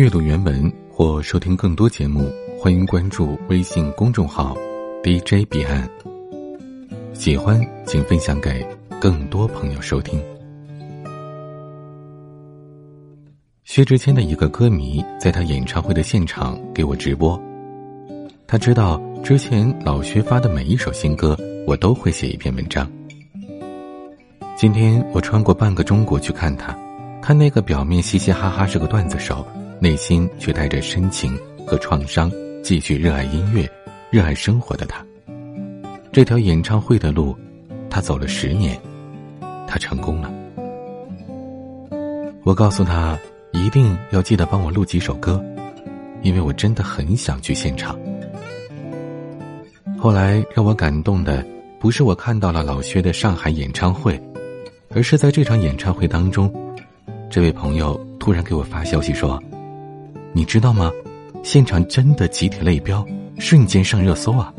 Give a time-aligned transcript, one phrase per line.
[0.00, 4.56] 阅读原文或收听更多节目，欢迎关注微信公众号
[5.04, 5.86] DJ 彼岸。
[7.12, 8.66] 喜欢请分享给
[8.98, 10.18] 更多朋友收听。
[13.64, 17.38] 薛之谦的一个歌迷在他演唱会的现场给我直播，
[18.46, 21.36] 他知道之前老薛发的每一首新歌，
[21.66, 22.90] 我都会写一篇文章。
[24.56, 26.74] 今天我穿过半个中国去看他，
[27.20, 29.46] 看那个表面嘻嘻哈哈是个段子手。
[29.80, 31.34] 内心却带着深情
[31.66, 32.30] 和创伤，
[32.62, 33.66] 继续热爱音乐、
[34.10, 35.02] 热爱生活的他。
[36.12, 37.34] 这条演唱会的路，
[37.88, 38.78] 他走了十年，
[39.66, 40.30] 他成功了。
[42.42, 43.18] 我告诉他，
[43.52, 45.42] 一定要记得帮我录几首歌，
[46.20, 47.98] 因为我真的很想去现场。
[49.98, 51.42] 后来让我感动的，
[51.78, 54.20] 不是我看到了老薛的上海演唱会，
[54.90, 56.52] 而是在这场演唱会当中，
[57.30, 59.42] 这位朋友突然给我发消息说。
[60.32, 60.90] 你知道吗？
[61.42, 63.06] 现场真的集体泪飙，
[63.38, 64.52] 瞬间上热搜啊！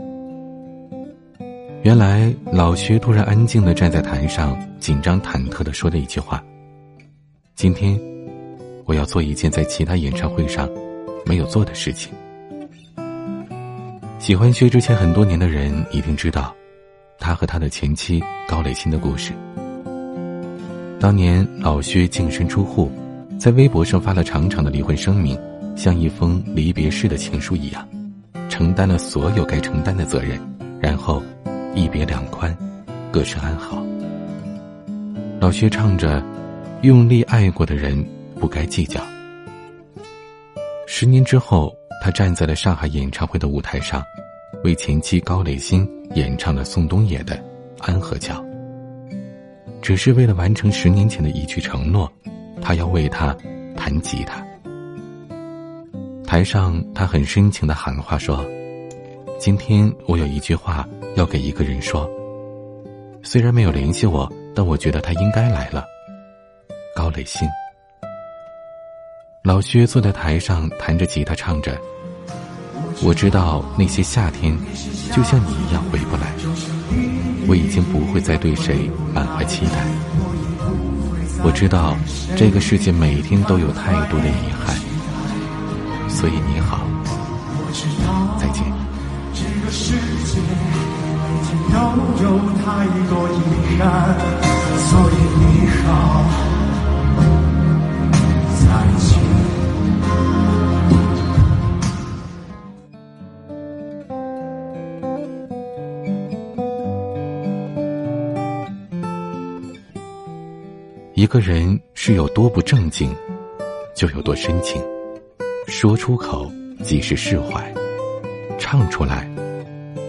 [1.84, 6.44] 原来老薛突然安静的站在台上，紧张忐忑的说了一句话
[7.56, 8.00] ：“今天
[8.86, 10.68] 我要做一件在其他演唱会上
[11.26, 12.12] 没有做的事情。”
[14.20, 16.54] 喜欢薛之谦很多年的人一定知道，
[17.18, 19.34] 他和他的前妻高磊鑫的故事。
[21.00, 22.92] 当年老薛净身出户，
[23.40, 25.40] 在微博上发了长长的离婚声明。
[25.76, 27.88] 像一封离别式的情书一样，
[28.50, 30.40] 承担了所有该承担的责任，
[30.80, 31.22] 然后
[31.74, 32.56] 一别两宽，
[33.12, 33.84] 各是安好。
[35.40, 36.24] 老薛唱着
[36.84, 38.06] ：“用力爱过的人
[38.40, 39.02] 不该计较。”
[40.86, 44.04] 十年之后，他站在了上海演唱会的舞台上，
[44.64, 47.36] 为前妻高磊鑫演唱了宋冬野的
[47.80, 48.40] 《安河桥》。
[49.82, 52.12] 只是为了完成十年前的一句承诺，
[52.62, 53.36] 他要为他
[53.76, 54.46] 弹吉他。
[56.32, 58.42] 台上，他很深情的喊话说
[59.38, 60.88] ：“今天我有一句话
[61.18, 62.10] 要给一个人说。
[63.22, 65.84] 虽然没有联系我，但我觉得他应该来了。”
[66.96, 67.50] 高磊鑫。
[69.44, 71.78] 老薛坐在台上弹着吉他唱着
[73.04, 74.58] ：“我知道那些夏天，
[75.14, 76.32] 就像你一样回不来。
[77.46, 79.86] 我已经不会再对谁满怀期待。
[81.44, 81.98] 我知道
[82.38, 84.74] 这个世界每天都有太多的遗憾。”
[86.12, 86.86] 所以你好，
[88.38, 88.64] 再见。
[89.34, 89.96] 这个世
[90.26, 90.40] 界
[91.72, 91.76] 都
[92.22, 92.26] 有
[92.60, 93.34] 太多遗
[93.80, 93.84] 憾，
[94.78, 95.42] 所以你
[95.82, 95.90] 好，
[98.60, 98.64] 再
[99.00, 99.10] 见。
[111.16, 113.16] 一个人是有多不正经，
[113.96, 114.80] 就有多深情。
[115.72, 116.52] 说出口
[116.84, 117.74] 即是释怀，
[118.60, 119.26] 唱出来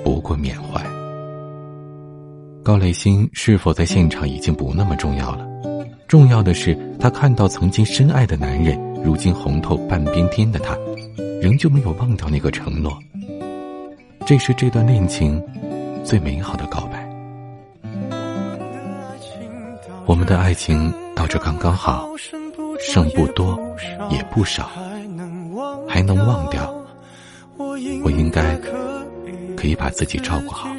[0.03, 0.85] 不过缅怀。
[2.65, 5.47] 高磊鑫是否在现场已经不那么重要了，
[6.09, 10.77] 重要的是他看到曾经深爱的男人，如今红透半边天的他，
[11.41, 12.99] 仍旧没有忘掉那个承诺。
[14.27, 15.41] 这是这段恋情
[16.03, 17.09] 最美好的告白。
[20.07, 22.09] 我们的爱情到这刚刚好，
[22.81, 23.57] 剩不多
[24.11, 24.69] 也不少。
[25.93, 26.75] 还能忘掉，
[27.59, 28.57] 我应该
[29.55, 30.71] 可以把自己照顾好。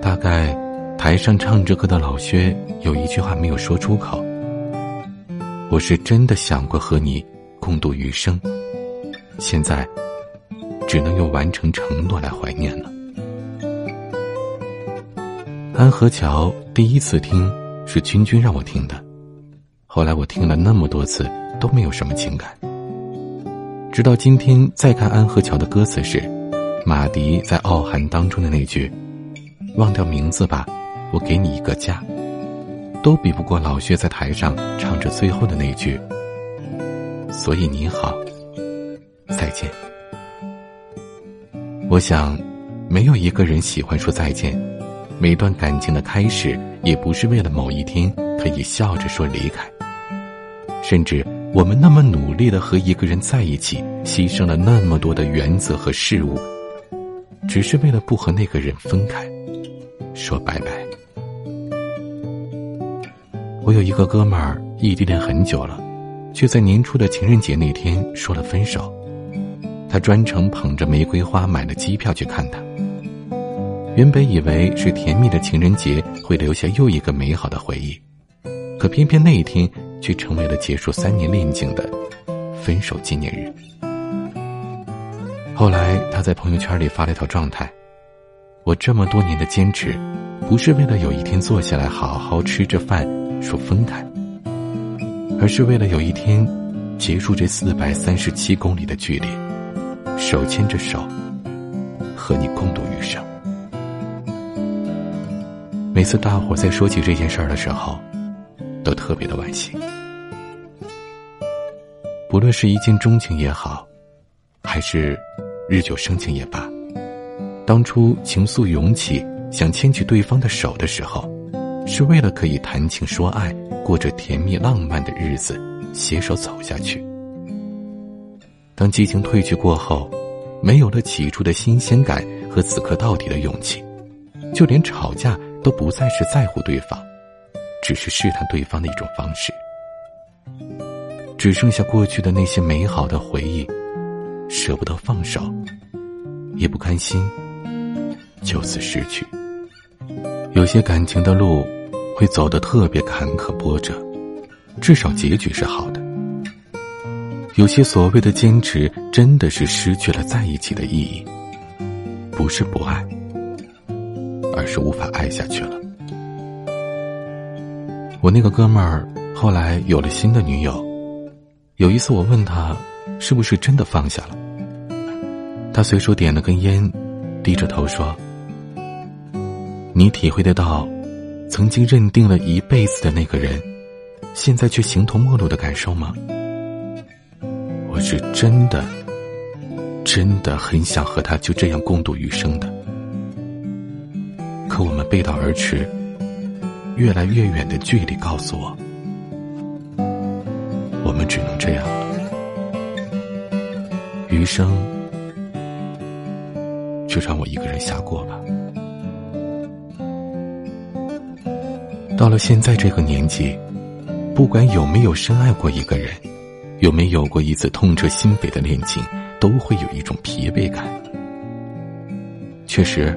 [0.00, 0.56] 大概
[0.96, 4.24] 台上唱着歌的老薛有一句话没有说出口。
[5.68, 7.26] 我是真的想过和你
[7.58, 8.40] 共度余生，
[9.40, 9.84] 现在
[10.86, 12.88] 只能用完成承诺来怀念了。
[15.74, 17.52] 安河桥第一次听
[17.84, 19.04] 是君君让我听的，
[19.86, 22.48] 后来我听了那么多次都没有什么情感。
[23.96, 26.22] 直到今天再看安河桥的歌词时，
[26.84, 28.92] 马迪在《傲寒》当中的那句
[29.76, 30.66] “忘掉名字吧，
[31.14, 32.04] 我给你一个家”，
[33.02, 35.98] 都比不过老薛在台上唱着最后的那句
[37.32, 38.14] “所以你好，
[39.28, 39.66] 再见”。
[41.88, 42.38] 我想，
[42.90, 44.54] 没有一个人喜欢说再见。
[45.18, 49.66] 每段感情的开始，也不是为了某一天可以笑着说离开，
[50.82, 51.26] 甚至。
[51.56, 56.38] 我们那么努力的和一个人在一起，牺牲了那么多的原则和事物，
[57.48, 59.26] 只是为了不和那个人分开，
[60.12, 60.66] 说拜拜。
[63.62, 65.82] 我有一个哥们儿，异地恋很久了，
[66.34, 68.92] 却在年初的情人节那天说了分手。
[69.88, 72.58] 他专程捧着玫瑰花买了机票去看他。
[73.96, 77.98] 原本以为是甜蜜的情人节会留下又一个美好的回忆，
[78.78, 79.66] 可偏偏那一天。
[80.00, 81.88] 却成为了结束三年恋情的
[82.62, 83.52] 分手纪念日。
[85.54, 87.70] 后来他在朋友圈里发了一条状态
[88.64, 89.98] ：“我这么多年的坚持，
[90.48, 93.06] 不是为了有一天坐下来好好吃着饭
[93.42, 94.04] 说分开，
[95.40, 96.46] 而是为了有一天
[96.98, 99.26] 结束这四百三十七公里的距离，
[100.18, 101.02] 手牵着手
[102.14, 103.24] 和你共度余生。”
[105.94, 107.98] 每次大伙在说起这件事儿的时候，
[108.86, 109.72] 都特别的惋惜。
[112.30, 113.84] 不论是一见钟情也好，
[114.62, 115.18] 还是
[115.68, 116.70] 日久生情也罢，
[117.66, 121.28] 当初情愫涌起，想牵起对方的手的时候，
[121.84, 123.52] 是为了可以谈情说爱，
[123.84, 125.60] 过着甜蜜浪漫的日子，
[125.92, 127.04] 携手走下去。
[128.76, 130.08] 当激情褪去过后，
[130.62, 133.82] 没有了起初的新鲜感和死磕到底的勇气，
[134.54, 135.36] 就连吵架。
[135.64, 136.96] 都不再是在乎对方，
[137.86, 139.52] 只是试探对方的一种方式。
[141.38, 143.64] 只剩下过去的那些美好的回忆，
[144.48, 145.40] 舍不得放手，
[146.56, 147.24] 也不甘心
[148.42, 149.24] 就此失去。
[150.54, 151.64] 有些感情的路
[152.16, 153.94] 会走得特别坎坷波折，
[154.80, 156.02] 至少结局是好的。
[157.54, 161.24] 有些所谓的坚持，真的是失去了在一起的意义，
[162.32, 163.06] 不是不爱。
[164.56, 165.85] 而是无法爱下去了。
[168.26, 169.06] 我那个哥们儿
[169.36, 170.84] 后来有了新的女友，
[171.76, 172.76] 有一次我问他，
[173.20, 174.36] 是不是真的放下了？
[175.72, 176.92] 他随手点了根烟，
[177.44, 178.16] 低着头说
[179.94, 180.88] ：“你体会得到，
[181.48, 183.62] 曾经认定了一辈子的那个人，
[184.34, 186.12] 现在却形同陌路的感受吗？”
[187.88, 188.84] 我是真的，
[190.04, 192.66] 真的很想和他就这样共度余生的。
[194.68, 195.88] 可我们背道而驰，
[196.96, 198.74] 越来越远的距离告诉我，
[201.04, 202.06] 我们只能这样了。
[204.30, 204.70] 余生
[207.06, 208.40] 就让我一个人瞎过吧。
[212.16, 213.58] 到了现在这个年纪，
[214.34, 216.08] 不管有没有深爱过一个人，
[216.78, 219.02] 有没有过一次痛彻心扉的恋情，
[219.38, 220.84] 都会有一种疲惫感。
[222.66, 223.14] 确实。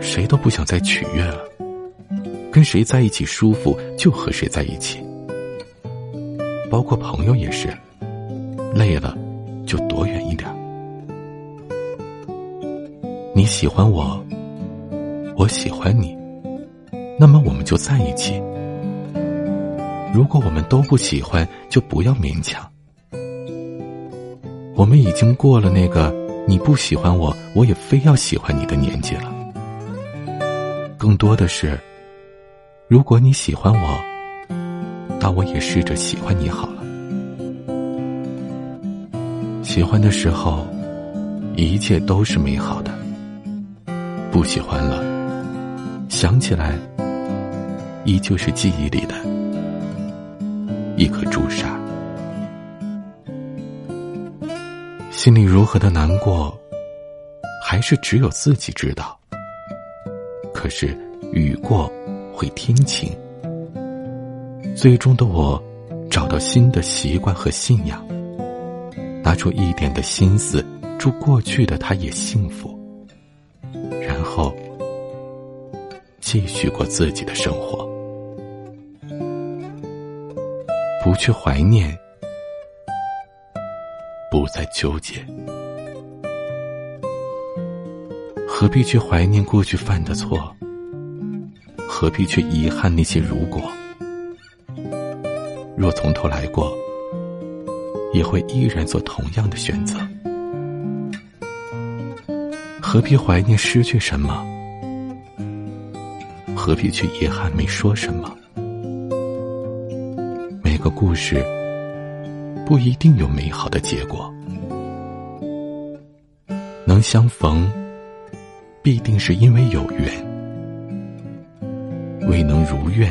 [0.00, 1.38] 谁都不想再取悦了，
[2.52, 5.02] 跟谁在一起舒服就和谁在一起，
[6.70, 7.68] 包括朋友也是，
[8.74, 9.16] 累了
[9.66, 10.46] 就躲远一点。
[13.34, 14.22] 你喜欢我，
[15.34, 16.14] 我喜欢你，
[17.18, 18.34] 那么我们就在一起。
[20.12, 22.62] 如果我们都不喜欢，就不要勉强。
[24.76, 26.14] 我们已经过了那个
[26.46, 29.32] 你不喜欢我，我也非要喜欢你的年纪了。
[30.98, 31.80] 更多的是，
[32.92, 33.98] 如果你喜欢我，
[35.18, 36.82] 那我也试着喜欢你好了。
[39.62, 40.66] 喜欢的时候，
[41.56, 42.92] 一切都是美好的；
[44.30, 45.02] 不喜欢了，
[46.10, 46.78] 想起来，
[48.04, 49.14] 依旧是记忆里的
[50.98, 51.74] 一颗朱砂。
[55.10, 56.54] 心里如何的难过，
[57.64, 59.18] 还是只有自己知道。
[60.52, 60.94] 可是
[61.32, 61.90] 雨过
[62.32, 63.16] 会天晴，
[64.74, 65.62] 最终的我
[66.10, 68.04] 找到新的习惯和信仰，
[69.22, 70.64] 拿出一点的心思，
[70.98, 72.76] 祝过去的他也幸福，
[74.00, 74.54] 然后
[76.20, 77.86] 继续过自己的生活，
[81.04, 81.96] 不去怀念，
[84.30, 85.24] 不再纠结。
[88.48, 90.54] 何必去怀念过去犯的错？
[92.02, 93.62] 何必去遗憾那些如果？
[95.76, 96.76] 若从头来过，
[98.12, 99.96] 也会依然做同样的选择。
[102.80, 104.44] 何必怀念失去什么？
[106.56, 108.36] 何必去遗憾没说什么？
[110.60, 111.40] 每个故事
[112.66, 114.28] 不一定有美好的结果，
[116.84, 117.70] 能相逢。
[118.82, 120.10] 必定是因为有缘，
[122.26, 123.10] 未能如愿，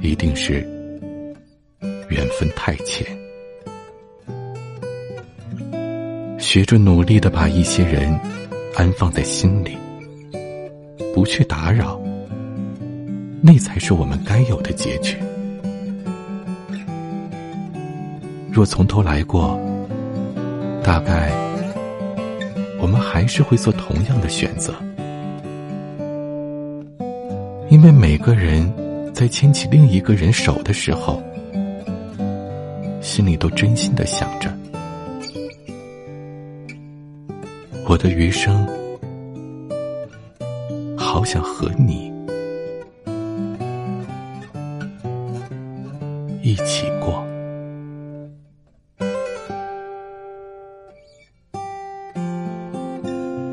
[0.00, 0.60] 一定是
[2.08, 3.06] 缘分太浅。
[6.38, 8.18] 学着努力的把一些人
[8.76, 9.76] 安放在心里，
[11.14, 12.00] 不去打扰，
[13.42, 15.16] 那才是我们该有的结局。
[18.50, 19.58] 若从头来过，
[20.82, 21.32] 大概。
[22.80, 24.72] 我们还是会做同样的选择，
[27.78, 28.68] 因为每个人
[29.14, 31.22] 在牵起另一个人手的时候，
[33.00, 34.52] 心里都真心的想着，
[37.86, 38.66] 我的余生，
[40.96, 42.12] 好想和你
[46.42, 47.24] 一起过。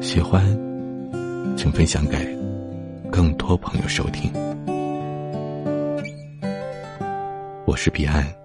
[0.01, 0.44] 喜欢，
[1.55, 2.17] 请分享给
[3.75, 4.32] 朋友收听。
[7.65, 8.44] 我是彼岸。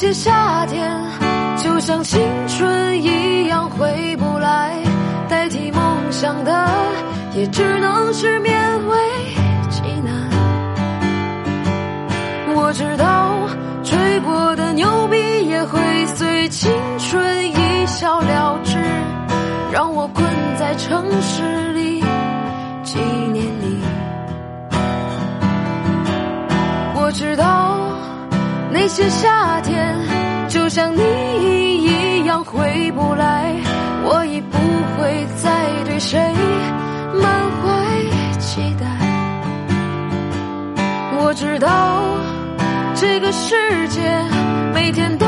[0.00, 0.90] 些夏天，
[1.58, 4.72] 就像青春一样回不来。
[5.28, 6.66] 代替梦想的，
[7.34, 8.48] 也只能是勉
[8.88, 8.96] 为
[9.68, 10.14] 其难。
[12.56, 13.46] 我知道，
[13.84, 15.78] 吹过的牛逼也会
[16.16, 18.78] 随青春一笑了之，
[19.70, 20.26] 让我困
[20.58, 22.00] 在城市里
[22.82, 22.98] 纪
[23.34, 23.82] 念你。
[26.94, 27.59] 我知道。
[28.82, 29.94] 那些夏天，
[30.48, 31.02] 就像你
[31.84, 33.54] 一样回不来，
[34.02, 34.56] 我已不
[34.96, 35.50] 会再
[35.84, 36.18] 对谁
[37.12, 38.86] 满怀期待。
[41.12, 41.68] 我知道
[42.94, 44.00] 这个世界
[44.72, 45.26] 每天都